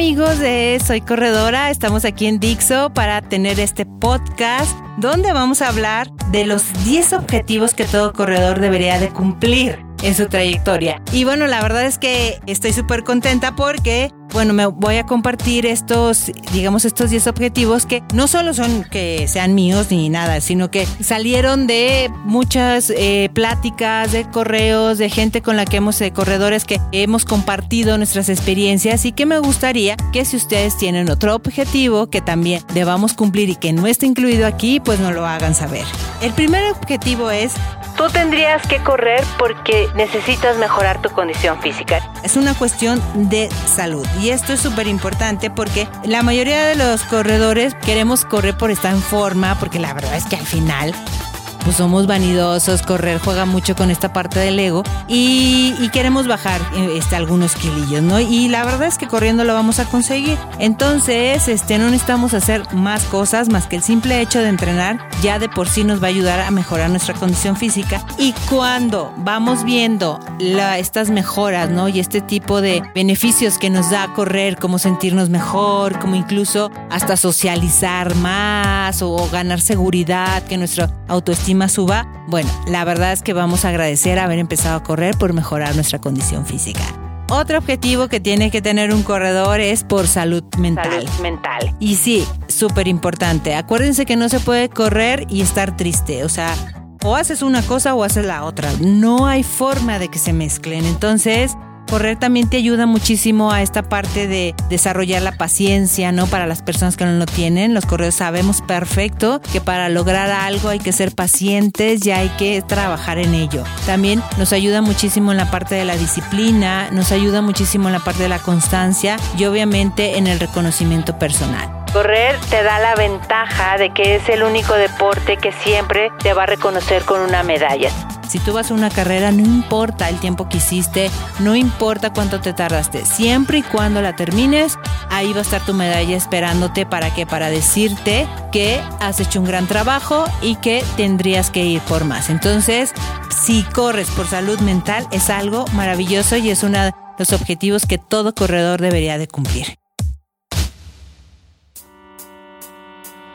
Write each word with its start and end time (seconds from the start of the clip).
Amigos 0.00 0.38
de 0.38 0.80
Soy 0.82 1.02
Corredora, 1.02 1.70
estamos 1.70 2.06
aquí 2.06 2.24
en 2.24 2.40
Dixo 2.40 2.88
para 2.88 3.20
tener 3.20 3.60
este 3.60 3.84
podcast 3.84 4.74
donde 4.96 5.34
vamos 5.34 5.60
a 5.60 5.68
hablar 5.68 6.10
de 6.32 6.46
los 6.46 6.72
10 6.86 7.12
objetivos 7.12 7.74
que 7.74 7.84
todo 7.84 8.14
corredor 8.14 8.60
debería 8.60 8.98
de 8.98 9.10
cumplir 9.10 9.78
en 10.02 10.14
su 10.14 10.26
trayectoria. 10.26 11.02
Y 11.12 11.24
bueno, 11.24 11.46
la 11.46 11.60
verdad 11.60 11.84
es 11.84 11.98
que 11.98 12.40
estoy 12.46 12.72
súper 12.72 13.04
contenta 13.04 13.54
porque 13.54 14.10
bueno, 14.32 14.52
me 14.54 14.66
voy 14.66 14.96
a 14.96 15.06
compartir 15.06 15.66
estos, 15.66 16.30
digamos, 16.52 16.84
estos 16.84 17.10
10 17.10 17.26
objetivos 17.26 17.86
que 17.86 18.02
no 18.14 18.28
solo 18.28 18.54
son 18.54 18.84
que 18.84 19.26
sean 19.28 19.54
míos 19.54 19.88
ni 19.90 20.08
nada, 20.08 20.40
sino 20.40 20.70
que 20.70 20.86
salieron 21.00 21.66
de 21.66 22.10
muchas 22.24 22.90
eh, 22.90 23.30
pláticas, 23.32 24.12
de 24.12 24.24
correos, 24.24 24.98
de 24.98 25.10
gente 25.10 25.42
con 25.42 25.56
la 25.56 25.64
que 25.64 25.78
hemos, 25.78 25.98
de 25.98 26.12
corredores 26.12 26.64
que 26.64 26.80
hemos 26.92 27.24
compartido 27.24 27.96
nuestras 27.96 28.28
experiencias 28.28 29.04
y 29.04 29.12
que 29.12 29.26
me 29.26 29.38
gustaría 29.38 29.96
que 30.12 30.24
si 30.24 30.36
ustedes 30.36 30.76
tienen 30.76 31.10
otro 31.10 31.34
objetivo 31.34 32.08
que 32.08 32.20
también 32.20 32.62
debamos 32.74 33.14
cumplir 33.14 33.48
y 33.50 33.56
que 33.56 33.72
no 33.72 33.86
está 33.86 34.06
incluido 34.06 34.46
aquí, 34.46 34.80
pues 34.80 35.00
nos 35.00 35.14
lo 35.14 35.26
hagan 35.26 35.54
saber. 35.54 35.84
El 36.20 36.32
primer 36.32 36.70
objetivo 36.70 37.30
es 37.30 37.54
Tú 38.00 38.08
tendrías 38.08 38.66
que 38.66 38.78
correr 38.82 39.22
porque 39.38 39.86
necesitas 39.94 40.56
mejorar 40.56 41.02
tu 41.02 41.10
condición 41.10 41.60
física. 41.60 42.00
Es 42.22 42.36
una 42.36 42.54
cuestión 42.54 43.02
de 43.28 43.50
salud 43.66 44.06
y 44.20 44.30
esto 44.30 44.52
es 44.52 44.60
súper 44.60 44.86
importante 44.86 45.50
porque 45.50 45.88
la 46.04 46.22
mayoría 46.22 46.66
de 46.66 46.74
los 46.74 47.02
corredores 47.02 47.74
queremos 47.74 48.24
correr 48.24 48.56
por 48.56 48.70
estar 48.70 48.94
en 48.94 49.00
forma 49.00 49.58
porque 49.58 49.78
la 49.78 49.94
verdad 49.94 50.16
es 50.16 50.26
que 50.26 50.36
al 50.36 50.46
final 50.46 50.94
pues 51.64 51.76
somos 51.76 52.06
vanidosos, 52.06 52.82
correr 52.82 53.18
juega 53.18 53.44
mucho 53.44 53.74
con 53.74 53.90
esta 53.90 54.12
parte 54.12 54.38
del 54.40 54.58
ego 54.58 54.82
y, 55.08 55.88
queremos 55.92 56.28
bajar 56.28 56.60
este, 56.94 57.16
algunos 57.16 57.56
kilillos, 57.56 58.00
¿no? 58.00 58.20
Y 58.20 58.46
la 58.46 58.64
verdad 58.64 58.86
es 58.86 58.96
que 58.96 59.08
corriendo 59.08 59.42
lo 59.42 59.54
vamos 59.54 59.80
a 59.80 59.86
conseguir. 59.86 60.38
Entonces, 60.60 61.48
este, 61.48 61.78
no 61.78 61.86
necesitamos 61.86 62.32
hacer 62.32 62.62
más 62.72 63.02
cosas 63.04 63.48
más 63.48 63.66
que 63.66 63.74
el 63.74 63.82
simple 63.82 64.20
hecho 64.20 64.38
de 64.38 64.48
entrenar 64.48 65.00
ya 65.20 65.40
de 65.40 65.48
por 65.48 65.68
sí 65.68 65.82
nos 65.82 66.00
va 66.00 66.06
a 66.06 66.10
ayudar 66.10 66.40
a 66.40 66.50
mejorar 66.52 66.90
nuestra 66.90 67.14
condición 67.14 67.56
física. 67.56 68.04
Y 68.18 68.32
cuando 68.48 69.12
vamos 69.18 69.64
viendo 69.64 70.20
la, 70.38 70.78
estas 70.78 71.10
mejoras, 71.10 71.70
¿no? 71.70 71.88
Y 71.88 71.98
este 71.98 72.20
tipo 72.20 72.60
de 72.60 72.82
beneficios 72.94 73.58
que 73.58 73.68
nos 73.68 73.90
da 73.90 74.12
correr, 74.14 74.56
como 74.56 74.78
sentirnos 74.78 75.28
mejor, 75.28 75.98
como 75.98 76.14
incluso 76.14 76.70
hasta 76.88 77.16
socializar 77.16 78.14
más 78.14 79.02
o 79.02 79.28
ganar 79.30 79.60
seguridad, 79.60 80.42
que 80.44 80.56
nuestra 80.56 80.88
autoestima 81.08 81.49
suba, 81.68 82.06
bueno, 82.28 82.50
la 82.66 82.84
verdad 82.84 83.12
es 83.12 83.22
que 83.22 83.32
vamos 83.32 83.64
a 83.64 83.68
agradecer 83.68 84.18
haber 84.18 84.38
empezado 84.38 84.76
a 84.76 84.82
correr 84.82 85.16
por 85.16 85.32
mejorar 85.32 85.74
nuestra 85.74 86.00
condición 86.00 86.46
física. 86.46 86.82
Otro 87.28 87.58
objetivo 87.58 88.08
que 88.08 88.18
tiene 88.18 88.50
que 88.50 88.60
tener 88.60 88.92
un 88.92 89.04
corredor 89.04 89.60
es 89.60 89.84
por 89.84 90.08
salud 90.08 90.42
mental. 90.58 90.90
Salud 90.90 91.20
mental. 91.22 91.76
Y 91.78 91.94
sí, 91.94 92.26
súper 92.48 92.88
importante. 92.88 93.54
Acuérdense 93.54 94.04
que 94.04 94.16
no 94.16 94.28
se 94.28 94.40
puede 94.40 94.68
correr 94.68 95.26
y 95.28 95.40
estar 95.40 95.76
triste. 95.76 96.24
O 96.24 96.28
sea, 96.28 96.52
o 97.04 97.14
haces 97.14 97.42
una 97.42 97.62
cosa 97.62 97.94
o 97.94 98.02
haces 98.02 98.26
la 98.26 98.44
otra. 98.44 98.68
No 98.80 99.28
hay 99.28 99.44
forma 99.44 100.00
de 100.00 100.08
que 100.08 100.18
se 100.18 100.32
mezclen. 100.32 100.84
Entonces, 100.84 101.56
correr 101.90 102.16
también 102.16 102.48
te 102.48 102.56
ayuda 102.56 102.86
muchísimo 102.86 103.50
a 103.50 103.62
esta 103.62 103.82
parte 103.82 104.28
de 104.28 104.54
desarrollar 104.68 105.22
la 105.22 105.32
paciencia, 105.32 106.12
¿no? 106.12 106.28
Para 106.28 106.46
las 106.46 106.62
personas 106.62 106.96
que 106.96 107.04
no 107.04 107.12
lo 107.12 107.26
tienen, 107.26 107.74
los 107.74 107.84
corredores 107.84 108.14
sabemos 108.14 108.62
perfecto 108.62 109.40
que 109.52 109.60
para 109.60 109.88
lograr 109.88 110.30
algo 110.30 110.68
hay 110.68 110.78
que 110.78 110.92
ser 110.92 111.12
pacientes 111.12 112.06
y 112.06 112.12
hay 112.12 112.28
que 112.30 112.62
trabajar 112.62 113.18
en 113.18 113.34
ello. 113.34 113.64
También 113.86 114.22
nos 114.38 114.52
ayuda 114.52 114.82
muchísimo 114.82 115.32
en 115.32 115.36
la 115.36 115.50
parte 115.50 115.74
de 115.74 115.84
la 115.84 115.96
disciplina, 115.96 116.88
nos 116.92 117.10
ayuda 117.10 117.42
muchísimo 117.42 117.88
en 117.88 117.94
la 117.94 118.00
parte 118.00 118.22
de 118.22 118.28
la 118.28 118.38
constancia 118.38 119.16
y 119.36 119.44
obviamente 119.46 120.16
en 120.16 120.28
el 120.28 120.38
reconocimiento 120.38 121.18
personal. 121.18 121.68
Correr 121.92 122.38
te 122.50 122.62
da 122.62 122.78
la 122.78 122.94
ventaja 122.94 123.76
de 123.76 123.92
que 123.92 124.14
es 124.14 124.28
el 124.28 124.44
único 124.44 124.74
deporte 124.74 125.38
que 125.38 125.50
siempre 125.50 126.12
te 126.22 126.34
va 126.34 126.44
a 126.44 126.46
reconocer 126.46 127.02
con 127.02 127.20
una 127.20 127.42
medalla. 127.42 127.90
Si 128.30 128.38
tú 128.38 128.52
vas 128.52 128.70
a 128.70 128.74
una 128.74 128.90
carrera, 128.90 129.32
no 129.32 129.42
importa 129.42 130.08
el 130.08 130.20
tiempo 130.20 130.48
que 130.48 130.58
hiciste, 130.58 131.10
no 131.40 131.56
importa 131.56 132.12
cuánto 132.12 132.40
te 132.40 132.52
tardaste, 132.52 133.04
siempre 133.04 133.58
y 133.58 133.62
cuando 133.62 134.00
la 134.02 134.14
termines, 134.14 134.78
ahí 135.08 135.32
va 135.32 135.40
a 135.40 135.42
estar 135.42 135.66
tu 135.66 135.74
medalla 135.74 136.16
esperándote 136.16 136.86
para 136.86 137.12
que 137.12 137.26
para 137.26 137.50
decirte 137.50 138.28
que 138.52 138.80
has 139.00 139.18
hecho 139.18 139.40
un 139.40 139.46
gran 139.46 139.66
trabajo 139.66 140.26
y 140.42 140.54
que 140.54 140.84
tendrías 140.96 141.50
que 141.50 141.64
ir 141.64 141.80
por 141.80 142.04
más. 142.04 142.30
Entonces, 142.30 142.94
si 143.30 143.64
corres 143.64 144.08
por 144.10 144.28
salud 144.28 144.60
mental 144.60 145.08
es 145.10 145.28
algo 145.28 145.64
maravilloso 145.72 146.36
y 146.36 146.50
es 146.50 146.62
uno 146.62 146.84
de 146.84 146.92
los 147.18 147.32
objetivos 147.32 147.84
que 147.84 147.98
todo 147.98 148.32
corredor 148.32 148.80
debería 148.80 149.18
de 149.18 149.26
cumplir. 149.26 149.79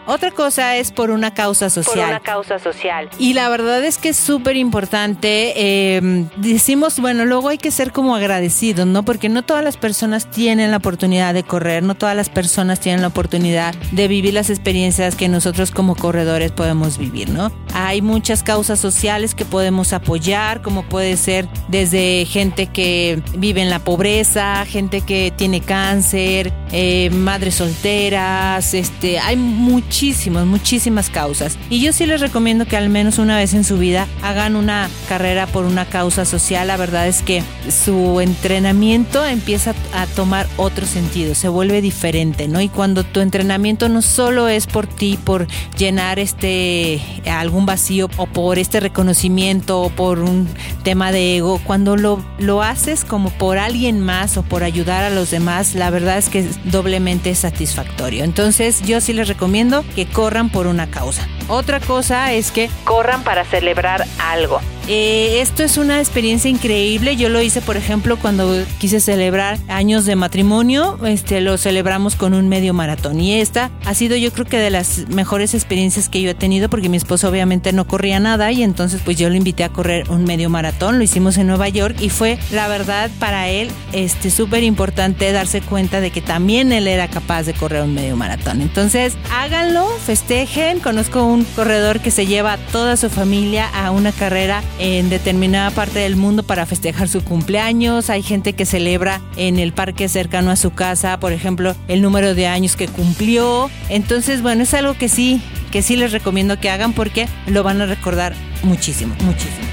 Otra 0.08 0.30
cosa 0.30 0.76
es 0.78 0.92
por 0.92 1.10
una 1.10 1.34
causa 1.34 1.72
social. 1.72 1.96
Por 1.96 2.10
una 2.10 2.20
causa 2.20 2.60
social. 2.60 3.10
Y 3.18 3.34
la 3.34 3.50
verdad 3.50 3.84
es 3.84 3.98
que 3.98 4.10
es 4.10 4.18
súper 4.18 4.56
importante. 4.56 5.96
Em, 5.98 6.30
decimos, 6.36 7.00
bueno, 7.00 7.26
luego 7.26 7.50
hay 7.50 7.58
que 7.58 7.72
ser 7.72 7.92
como 7.92 8.16
agradecidos, 8.16 8.86
¿no? 8.86 9.04
Porque 9.04 9.30
no 9.30 9.42
todas 9.42 9.64
las 9.64 9.78
personas 9.78 10.30
tienen 10.30 10.70
la 10.70 10.78
oportunidad 10.78 11.34
de 11.34 11.44
correr, 11.44 11.82
no 11.82 11.96
todas 11.96 12.16
las 12.16 12.30
personas 12.30 12.80
tienen 12.80 13.02
la 13.02 13.08
oportunidad 13.08 13.74
de 13.92 14.08
vivir 14.08 14.36
las 14.36 14.52
experiencias 14.52 15.16
que 15.16 15.28
nosotros 15.28 15.72
como 15.72 15.96
corredores 15.96 16.52
podemos 16.52 17.00
vivir, 17.00 17.30
¿no? 17.30 17.52
Hay 17.74 18.04
muchas 18.04 18.44
causas 18.44 18.80
sociales 18.80 19.34
que 19.34 19.44
podemos 19.44 19.92
apoyar, 19.92 20.62
como 20.62 20.84
puede 20.84 21.18
ser 21.18 21.48
desde 21.68 22.26
gente 22.26 22.68
que 22.68 23.24
vive 23.36 23.62
en 23.64 23.72
la 23.72 23.80
pobreza, 23.80 24.66
gente 24.66 25.02
que 25.02 25.34
tiene 25.36 25.62
cáncer, 25.62 26.54
eh, 26.72 27.10
madres 27.10 27.56
solteras, 27.56 28.76
este, 28.76 29.18
hay 29.18 29.36
muchas 29.36 29.95
muchísimas, 29.96 30.46
muchísimas 30.46 31.10
causas. 31.10 31.58
Y 31.70 31.80
yo 31.80 31.94
sí 31.94 32.06
les 32.06 32.20
recomiendo 32.20 32.66
que 32.66 32.76
al 32.76 32.90
menos 32.90 33.18
una 33.18 33.38
vez 33.38 33.54
en 33.54 33.64
su 33.64 33.78
vida 33.78 34.10
hagan 34.22 34.58
una 34.58 34.90
carrera 35.08 35.48
por 35.48 35.64
una 35.64 35.86
causa 35.86 36.26
social. 36.26 36.68
La 36.68 36.76
verdad 36.76 37.08
es 37.08 37.22
que 37.22 37.44
su 37.70 38.20
entrenamiento 38.20 39.26
empieza 39.26 39.74
a 39.94 40.06
tomar 40.08 40.48
otro 40.58 40.86
sentido, 40.86 41.34
se 41.34 41.48
vuelve 41.48 41.82
diferente, 41.82 42.50
¿no? 42.50 42.60
Y 42.60 42.68
cuando 42.68 43.06
tu 43.06 43.22
entrenamiento 43.22 43.88
no 43.88 44.02
solo 44.02 44.50
es 44.50 44.68
por 44.68 44.86
ti, 44.86 45.18
por 45.24 45.48
llenar 45.78 46.20
este 46.20 47.02
algún 47.26 47.66
vacío 47.66 48.10
o 48.18 48.28
por 48.28 48.60
este 48.60 48.82
reconocimiento 48.82 49.82
o 49.82 49.90
por 49.90 50.20
un 50.20 50.50
tema 50.84 51.14
de 51.14 51.38
ego, 51.38 51.62
cuando 51.64 51.96
lo, 51.96 52.22
lo 52.38 52.62
haces 52.62 53.06
como 53.06 53.30
por 53.30 53.58
alguien 53.58 54.02
más 54.02 54.36
o 54.36 54.44
por 54.44 54.66
ayudar 54.66 55.06
a 55.06 55.10
los 55.10 55.32
demás, 55.32 55.74
la 55.74 55.90
verdad 55.90 56.18
es 56.18 56.28
que 56.28 56.40
es 56.40 56.70
doblemente 56.70 57.34
satisfactorio. 57.34 58.26
Entonces 58.26 58.82
yo 58.82 59.00
sí 59.00 59.14
les 59.14 59.30
recomiendo 59.30 59.85
que 59.94 60.06
corran 60.06 60.50
por 60.50 60.68
una 60.68 60.90
causa. 60.90 61.28
Otra 61.48 61.80
cosa 61.80 62.34
es 62.34 62.52
que 62.52 62.70
corran 62.84 63.24
para 63.24 63.46
celebrar 63.46 64.06
algo. 64.20 64.60
Eh, 64.88 65.42
esto 65.42 65.64
es 65.64 65.78
una 65.78 66.00
experiencia 66.00 66.50
increíble. 66.50 67.16
Yo 67.16 67.30
lo 67.30 67.42
hice, 67.42 67.62
por 67.62 67.76
ejemplo, 67.76 68.18
cuando 68.18 68.64
quise 68.78 69.00
celebrar 69.00 69.58
años 69.68 70.06
de 70.06 70.16
matrimonio. 70.16 71.00
Este, 71.06 71.42
lo 71.42 71.58
celebramos 71.58 72.16
con 72.16 72.36
un 72.36 72.50
medio 72.50 72.74
maratón. 72.74 73.20
Y 73.20 73.40
esta 73.40 73.72
ha 73.86 73.96
sido, 73.96 74.16
yo 74.16 74.32
creo 74.32 74.46
que 74.46 74.60
de 74.60 74.70
las 74.70 75.08
mejores 75.10 75.56
experiencias 75.56 76.08
que 76.08 76.22
yo 76.22 76.30
he 76.30 76.36
tenido, 76.36 76.70
porque 76.70 76.90
mi 76.90 76.98
esposo 76.98 77.30
obviamente 77.30 77.74
no 77.74 77.88
corría 77.88 78.20
nada. 78.20 78.52
Y 78.52 78.62
entonces, 78.62 79.02
pues 79.04 79.18
yo 79.18 79.30
lo 79.30 79.36
invité 79.36 79.64
a 79.64 79.70
correr 79.70 80.10
un 80.12 80.24
medio 80.24 80.52
maratón. 80.52 81.00
Lo 81.00 81.04
hicimos 81.04 81.38
en 81.38 81.48
Nueva 81.48 81.68
York 81.70 81.98
y 82.00 82.10
fue, 82.10 82.38
la 82.52 82.68
verdad, 82.68 83.10
para 83.20 83.50
él, 83.50 83.72
este, 83.92 84.30
súper 84.30 84.64
importante 84.64 85.32
darse 85.32 85.62
cuenta 85.62 86.00
de 86.00 86.12
que 86.12 86.22
también 86.22 86.72
él 86.72 86.88
era 86.88 87.08
capaz 87.08 87.44
de 87.44 87.54
correr 87.54 87.82
un 87.82 87.96
medio 87.96 88.16
maratón. 88.16 88.62
Entonces, 88.62 89.18
háganlo, 89.32 89.88
festejen. 90.06 90.80
Conozco 90.80 91.26
un 91.26 91.35
corredor 91.44 92.00
que 92.00 92.12
se 92.12 92.26
lleva 92.26 92.54
a 92.54 92.58
toda 92.58 92.96
su 92.96 93.10
familia 93.10 93.68
a 93.68 93.92
una 93.92 94.12
carrera 94.12 94.64
en 94.80 95.10
determinada 95.10 95.72
parte 95.72 96.00
del 96.00 96.16
mundo 96.16 96.44
para 96.44 96.66
festejar 96.66 97.10
su 97.10 97.24
cumpleaños. 97.24 98.10
Hay 98.10 98.24
gente 98.24 98.54
que 98.54 98.66
celebra 98.66 99.22
en 99.36 99.60
el 99.60 99.74
parque 99.74 100.08
cercano 100.08 100.52
a 100.52 100.56
su 100.56 100.72
casa, 100.72 101.20
por 101.20 101.34
ejemplo, 101.34 101.76
el 101.88 102.02
número 102.02 102.36
de 102.36 102.48
años 102.48 102.76
que 102.76 102.88
cumplió. 102.88 103.70
Entonces, 103.90 104.42
bueno, 104.42 104.64
es 104.64 104.74
algo 104.74 104.94
que 104.94 105.10
sí, 105.10 105.42
que 105.72 105.82
sí 105.82 105.96
les 105.96 106.12
recomiendo 106.12 106.60
que 106.60 106.70
hagan 106.70 106.94
porque 106.94 107.28
lo 107.48 107.64
van 107.64 107.82
a 107.82 107.86
recordar 107.86 108.34
muchísimo, 108.64 109.16
muchísimo. 109.24 109.66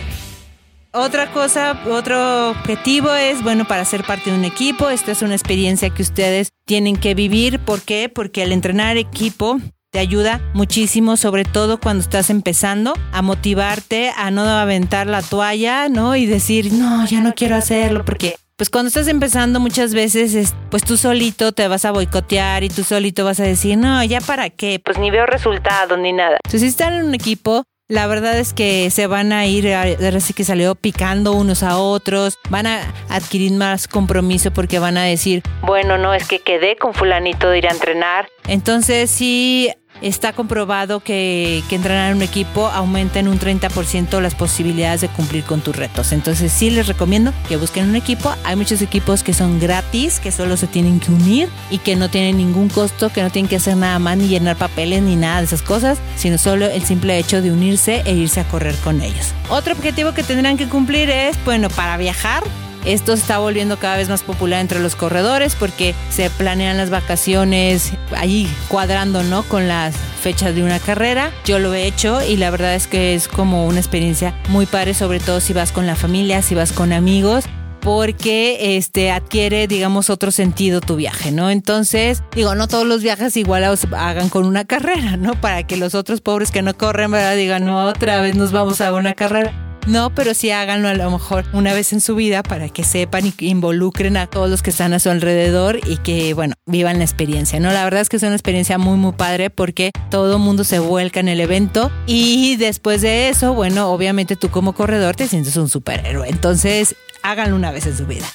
Otra 0.94 1.32
cosa, 1.32 1.80
otro 1.88 2.50
objetivo 2.50 3.14
es, 3.14 3.42
bueno, 3.42 3.64
para 3.64 3.82
ser 3.86 4.04
parte 4.04 4.30
de 4.30 4.36
un 4.36 4.44
equipo, 4.44 4.90
esta 4.90 5.10
es 5.10 5.22
una 5.22 5.34
experiencia 5.34 5.88
que 5.88 6.02
ustedes 6.02 6.50
tienen 6.66 6.96
que 6.96 7.14
vivir. 7.14 7.60
¿Por 7.60 7.80
qué? 7.80 8.10
Porque 8.10 8.42
al 8.42 8.52
entrenar 8.52 8.98
equipo 8.98 9.58
te 9.92 9.98
ayuda 9.98 10.40
muchísimo, 10.54 11.18
sobre 11.18 11.44
todo 11.44 11.78
cuando 11.78 12.02
estás 12.02 12.30
empezando, 12.30 12.94
a 13.12 13.20
motivarte, 13.20 14.10
a 14.16 14.30
no 14.30 14.42
aventar 14.42 15.06
la 15.06 15.20
toalla, 15.20 15.90
¿no? 15.90 16.16
Y 16.16 16.24
decir, 16.24 16.72
no, 16.72 17.06
ya 17.06 17.20
no 17.20 17.34
quiero 17.34 17.56
hacerlo 17.56 18.02
porque 18.02 18.36
pues 18.56 18.70
cuando 18.70 18.88
estás 18.88 19.08
empezando 19.08 19.60
muchas 19.60 19.92
veces, 19.92 20.54
pues 20.70 20.82
tú 20.82 20.96
solito 20.96 21.52
te 21.52 21.68
vas 21.68 21.84
a 21.84 21.90
boicotear 21.90 22.64
y 22.64 22.70
tú 22.70 22.84
solito 22.84 23.24
vas 23.24 23.40
a 23.40 23.42
decir, 23.42 23.76
no, 23.76 24.02
ya 24.04 24.22
para 24.22 24.48
qué, 24.48 24.80
pues 24.82 24.98
ni 24.98 25.10
veo 25.10 25.26
resultados 25.26 25.98
ni 25.98 26.12
nada. 26.12 26.38
Entonces, 26.44 26.60
si 26.62 26.66
están 26.68 26.94
en 26.94 27.04
un 27.04 27.14
equipo, 27.14 27.64
la 27.92 28.06
verdad 28.06 28.38
es 28.38 28.54
que 28.54 28.88
se 28.90 29.06
van 29.06 29.32
a 29.32 29.44
ir, 29.44 29.68
así 29.74 30.32
que 30.32 30.44
salió 30.44 30.74
picando 30.74 31.32
unos 31.32 31.62
a 31.62 31.76
otros, 31.76 32.38
van 32.48 32.66
a 32.66 32.80
adquirir 33.10 33.52
más 33.52 33.86
compromiso 33.86 34.50
porque 34.50 34.78
van 34.78 34.96
a 34.96 35.02
decir, 35.02 35.42
bueno, 35.60 35.98
no, 35.98 36.14
es 36.14 36.26
que 36.26 36.38
quedé 36.38 36.76
con 36.76 36.94
fulanito 36.94 37.50
de 37.50 37.58
ir 37.58 37.66
a 37.66 37.72
entrenar. 37.72 38.28
Entonces 38.48 39.10
sí 39.10 39.70
Está 40.02 40.32
comprobado 40.32 41.00
que, 41.00 41.62
que 41.68 41.76
entrenar 41.76 42.10
en 42.10 42.16
un 42.16 42.22
equipo 42.22 42.66
aumenta 42.66 43.20
en 43.20 43.28
un 43.28 43.38
30% 43.38 44.20
las 44.20 44.34
posibilidades 44.34 45.00
de 45.00 45.08
cumplir 45.08 45.44
con 45.44 45.60
tus 45.60 45.76
retos. 45.76 46.12
Entonces 46.12 46.52
sí 46.52 46.70
les 46.70 46.88
recomiendo 46.88 47.32
que 47.48 47.56
busquen 47.56 47.88
un 47.88 47.96
equipo. 47.96 48.34
Hay 48.44 48.56
muchos 48.56 48.82
equipos 48.82 49.22
que 49.22 49.32
son 49.32 49.60
gratis, 49.60 50.18
que 50.18 50.32
solo 50.32 50.56
se 50.56 50.66
tienen 50.66 50.98
que 50.98 51.12
unir 51.12 51.48
y 51.70 51.78
que 51.78 51.94
no 51.94 52.10
tienen 52.10 52.36
ningún 52.36 52.68
costo, 52.68 53.10
que 53.10 53.22
no 53.22 53.30
tienen 53.30 53.48
que 53.48 53.56
hacer 53.56 53.76
nada 53.76 53.98
más 53.98 54.16
ni 54.16 54.26
llenar 54.26 54.56
papeles 54.56 55.02
ni 55.02 55.14
nada 55.14 55.38
de 55.38 55.44
esas 55.44 55.62
cosas, 55.62 55.98
sino 56.16 56.36
solo 56.36 56.66
el 56.66 56.82
simple 56.82 57.16
hecho 57.18 57.40
de 57.40 57.52
unirse 57.52 58.02
e 58.04 58.12
irse 58.14 58.40
a 58.40 58.44
correr 58.48 58.74
con 58.76 59.00
ellos. 59.00 59.32
Otro 59.50 59.72
objetivo 59.72 60.12
que 60.12 60.22
tendrán 60.22 60.56
que 60.56 60.68
cumplir 60.68 61.10
es, 61.10 61.36
bueno, 61.44 61.68
para 61.70 61.96
viajar, 61.96 62.42
esto 62.84 63.12
está 63.12 63.38
volviendo 63.38 63.78
cada 63.78 63.96
vez 63.96 64.08
más 64.08 64.22
popular 64.22 64.60
entre 64.60 64.80
los 64.80 64.96
corredores 64.96 65.54
porque 65.54 65.94
se 66.10 66.30
planean 66.30 66.76
las 66.76 66.90
vacaciones 66.90 67.92
ahí 68.16 68.48
cuadrando, 68.68 69.22
¿no? 69.22 69.42
Con 69.44 69.68
las 69.68 69.94
fechas 70.22 70.54
de 70.54 70.62
una 70.62 70.78
carrera. 70.78 71.32
Yo 71.44 71.58
lo 71.58 71.74
he 71.74 71.86
hecho 71.86 72.22
y 72.22 72.36
la 72.36 72.50
verdad 72.50 72.74
es 72.74 72.86
que 72.86 73.14
es 73.14 73.28
como 73.28 73.66
una 73.66 73.78
experiencia 73.78 74.34
muy 74.48 74.66
padre, 74.66 74.94
sobre 74.94 75.20
todo 75.20 75.40
si 75.40 75.52
vas 75.52 75.72
con 75.72 75.86
la 75.86 75.96
familia, 75.96 76.42
si 76.42 76.54
vas 76.54 76.72
con 76.72 76.92
amigos 76.92 77.44
porque 77.82 78.76
este 78.76 79.10
adquiere, 79.10 79.66
digamos, 79.66 80.08
otro 80.08 80.30
sentido 80.30 80.80
tu 80.80 80.94
viaje, 80.96 81.32
¿no? 81.32 81.50
Entonces, 81.50 82.22
digo, 82.34 82.54
no 82.54 82.68
todos 82.68 82.86
los 82.86 83.02
viajes 83.02 83.36
igual 83.36 83.64
los 83.64 83.86
hagan 83.92 84.28
con 84.28 84.46
una 84.46 84.64
carrera, 84.64 85.16
¿no? 85.16 85.34
Para 85.40 85.64
que 85.64 85.76
los 85.76 85.96
otros 85.96 86.20
pobres 86.20 86.52
que 86.52 86.62
no 86.62 86.74
corren, 86.74 87.10
¿verdad? 87.10 87.34
Digan, 87.34 87.66
no, 87.66 87.84
otra 87.86 88.20
vez 88.20 88.36
nos 88.36 88.52
vamos 88.52 88.80
a 88.80 88.92
una 88.92 89.14
carrera. 89.14 89.52
No, 89.86 90.14
pero 90.14 90.32
sí 90.32 90.50
háganlo 90.50 90.88
a 90.88 90.94
lo 90.94 91.10
mejor 91.10 91.44
una 91.52 91.74
vez 91.74 91.92
en 91.92 92.00
su 92.00 92.14
vida 92.14 92.42
para 92.42 92.68
que 92.68 92.84
sepan 92.84 93.26
y 93.26 93.34
involucren 93.40 94.16
a 94.16 94.28
todos 94.28 94.48
los 94.48 94.62
que 94.62 94.70
están 94.70 94.92
a 94.92 95.00
su 95.00 95.10
alrededor 95.10 95.80
y 95.86 95.96
que, 95.96 96.34
bueno, 96.34 96.54
vivan 96.66 96.98
la 96.98 97.04
experiencia, 97.04 97.58
¿no? 97.58 97.72
La 97.72 97.82
verdad 97.82 98.00
es 98.00 98.08
que 98.08 98.16
es 98.16 98.22
una 98.22 98.34
experiencia 98.34 98.78
muy, 98.78 98.96
muy 98.96 99.12
padre 99.12 99.50
porque 99.50 99.90
todo 100.08 100.38
mundo 100.38 100.62
se 100.62 100.78
vuelca 100.78 101.18
en 101.18 101.28
el 101.28 101.40
evento 101.40 101.90
y 102.06 102.56
después 102.56 103.02
de 103.02 103.28
eso, 103.28 103.54
bueno, 103.54 103.90
obviamente 103.90 104.36
tú 104.36 104.50
como 104.50 104.72
corredor 104.72 105.16
te 105.16 105.26
sientes 105.26 105.56
un 105.56 105.68
superhéroe. 105.68 106.28
Entonces, 106.28 106.94
háganlo 107.22 107.56
una 107.56 107.72
vez 107.72 107.86
en 107.86 107.96
su 107.96 108.06
vida. 108.06 108.26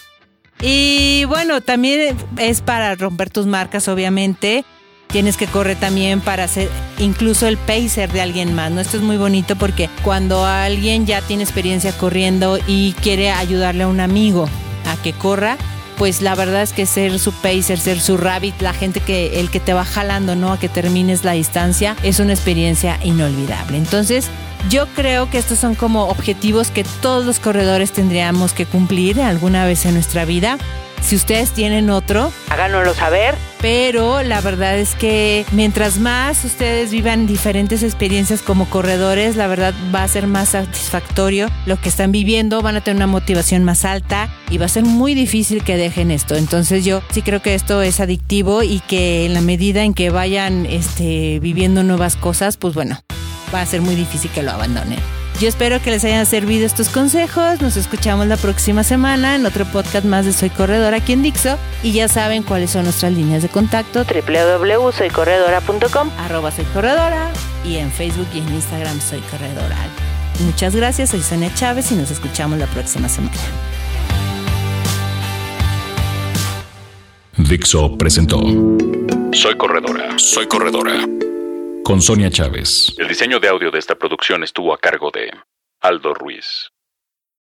Y 0.62 1.24
bueno, 1.26 1.62
también 1.62 2.18
es 2.38 2.62
para 2.62 2.96
romper 2.96 3.30
tus 3.30 3.46
marcas, 3.46 3.88
obviamente. 3.88 4.66
Tienes 5.08 5.38
que 5.38 5.48
correr 5.48 5.78
también 5.78 6.20
para 6.22 6.48
ser 6.48 6.70
incluso 7.00 7.48
el 7.48 7.58
pacer 7.58 8.12
de 8.12 8.22
alguien 8.22 8.54
más, 8.54 8.72
¿no? 8.72 8.82
Esto 8.82 8.98
es 8.98 9.04
muy 9.04 9.18
bonito 9.18 9.56
porque 9.56 9.90
cuando 10.04 10.46
alguien 10.46 11.06
ya 11.06 11.22
tiene 11.22 11.44
experiencia 11.44 11.92
corriendo 11.94 12.60
y 12.68 12.94
quiere 13.02 13.32
ayudarle 13.32 13.84
a 13.84 13.88
un 13.88 14.00
amigo 14.00 14.50
a 14.86 15.02
que 15.02 15.14
corra, 15.14 15.58
pues 15.98 16.22
la 16.22 16.36
verdad 16.36 16.62
es 16.62 16.74
que 16.74 16.86
ser 16.86 17.18
su 17.20 17.32
pacer, 17.32 17.80
ser 17.80 18.00
su 18.00 18.18
rabbit, 18.18 18.62
la 18.62 18.74
gente 18.74 19.00
que 19.00 19.40
el 19.40 19.50
que 19.50 19.60
te 19.60 19.74
va 19.74 19.84
jalando, 19.84 20.36
¿no? 20.36 20.54
A 20.54 20.60
que 20.60 20.70
termines 20.70 21.24
la 21.24 21.32
distancia, 21.32 21.96
es 22.04 22.20
una 22.20 22.34
experiencia 22.34 23.00
inolvidable. 23.04 23.78
Entonces, 23.78 24.30
yo 24.70 24.88
creo 24.96 25.30
que 25.30 25.38
estos 25.38 25.60
son 25.60 25.76
como 25.76 26.08
objetivos 26.08 26.72
que 26.72 26.84
todos 27.02 27.26
los 27.26 27.40
corredores 27.40 27.92
tendríamos 27.92 28.54
que 28.54 28.66
cumplir 28.66 29.22
alguna 29.22 29.66
vez 29.66 29.86
en 29.86 29.94
nuestra 29.94 30.26
vida. 30.26 30.58
Si 31.02 31.16
ustedes 31.16 31.52
tienen 31.52 31.90
otro, 31.90 32.34
háganoslo 32.50 32.94
saber. 32.94 33.36
Pero 33.62 34.24
la 34.24 34.42
verdad 34.42 34.78
es 34.78 34.94
que 34.94 35.46
mientras 35.52 36.00
más 36.00 36.44
ustedes 36.44 36.92
vivan 36.92 37.28
diferentes 37.28 37.82
experiencias 37.82 38.42
como 38.42 38.70
corredores, 38.70 39.36
la 39.36 39.48
verdad 39.48 39.74
va 39.94 40.04
a 40.04 40.08
ser 40.08 40.28
más 40.28 40.50
satisfactorio 40.50 41.50
lo 41.66 41.80
que 41.80 41.90
están 41.90 42.12
viviendo, 42.12 42.62
van 42.62 42.76
a 42.76 42.82
tener 42.82 42.98
una 42.98 43.08
motivación 43.08 43.64
más 43.64 43.86
alta 43.86 44.30
y 44.50 44.58
va 44.58 44.66
a 44.66 44.70
ser 44.70 44.84
muy 44.84 45.14
difícil 45.14 45.64
que 45.64 45.78
dejen 45.78 46.12
esto. 46.12 46.36
Entonces 46.36 46.84
yo 46.84 47.02
sí 47.10 47.22
creo 47.22 47.42
que 47.42 47.56
esto 47.56 47.82
es 47.82 48.00
adictivo 48.00 48.62
y 48.62 48.80
que 48.82 49.26
en 49.26 49.34
la 49.34 49.42
medida 49.42 49.84
en 49.84 49.94
que 49.94 50.10
vayan 50.10 50.66
este, 50.66 51.40
viviendo 51.40 51.84
nuevas 51.84 52.16
cosas, 52.16 52.58
pues 52.58 52.74
bueno, 52.74 53.00
va 53.54 53.62
a 53.62 53.66
ser 53.66 53.82
muy 53.82 53.96
difícil 53.96 54.32
que 54.32 54.44
lo 54.44 54.52
abandonen. 54.52 55.00
Yo 55.40 55.48
espero 55.48 55.80
que 55.80 55.92
les 55.92 56.04
hayan 56.04 56.26
servido 56.26 56.66
estos 56.66 56.90
consejos. 56.90 57.62
Nos 57.62 57.78
escuchamos 57.78 58.26
la 58.26 58.38
próxima 58.38 58.84
semana 58.84 59.36
en 59.36 59.46
otro 59.46 59.66
podcast 59.66 60.04
más 60.04 60.26
de 60.26 60.34
Soy 60.34 60.50
Corredora 60.50 60.98
aquí 60.98 61.14
en 61.14 61.22
Dixo. 61.22 61.60
Y 61.84 61.92
ya 61.92 62.08
saben 62.08 62.42
cuáles 62.42 62.72
son 62.72 62.86
nuestras 62.86 63.14
líneas 63.14 63.44
de 63.44 63.50
contacto: 63.50 64.04
www.soycorredora.com, 64.04 66.10
arroba 66.18 66.50
Soy 66.50 66.66
Corredora 66.66 67.30
y 67.64 67.78
en 67.78 67.92
Facebook 67.92 68.28
y 68.34 68.40
en 68.40 68.52
Instagram 68.52 69.00
Soy 69.00 69.20
Corredora. 69.30 69.78
Muchas 70.40 70.76
gracias, 70.76 71.12
soy 71.12 71.22
Sonia 71.22 71.54
Chávez 71.54 71.92
y 71.92 71.96
nos 71.96 72.10
escuchamos 72.10 72.58
la 72.58 72.66
próxima 72.68 73.08
semana. 73.08 73.38
Dixo 77.38 77.96
presentó 77.98 78.42
Soy 79.34 79.56
Corredora, 79.56 80.18
Soy 80.18 80.48
Corredora 80.48 81.17
con 81.88 82.02
Sonia 82.02 82.30
Chávez. 82.30 82.94
El 82.98 83.08
diseño 83.08 83.40
de 83.40 83.48
audio 83.48 83.72
de 83.72 83.80
esta 83.80 83.96
producción 83.96 84.44
estuvo 84.44 84.74
a 84.74 84.78
cargo 84.78 85.10
de 85.10 85.32
Aldo 85.80 86.14
Ruiz. 86.14 86.70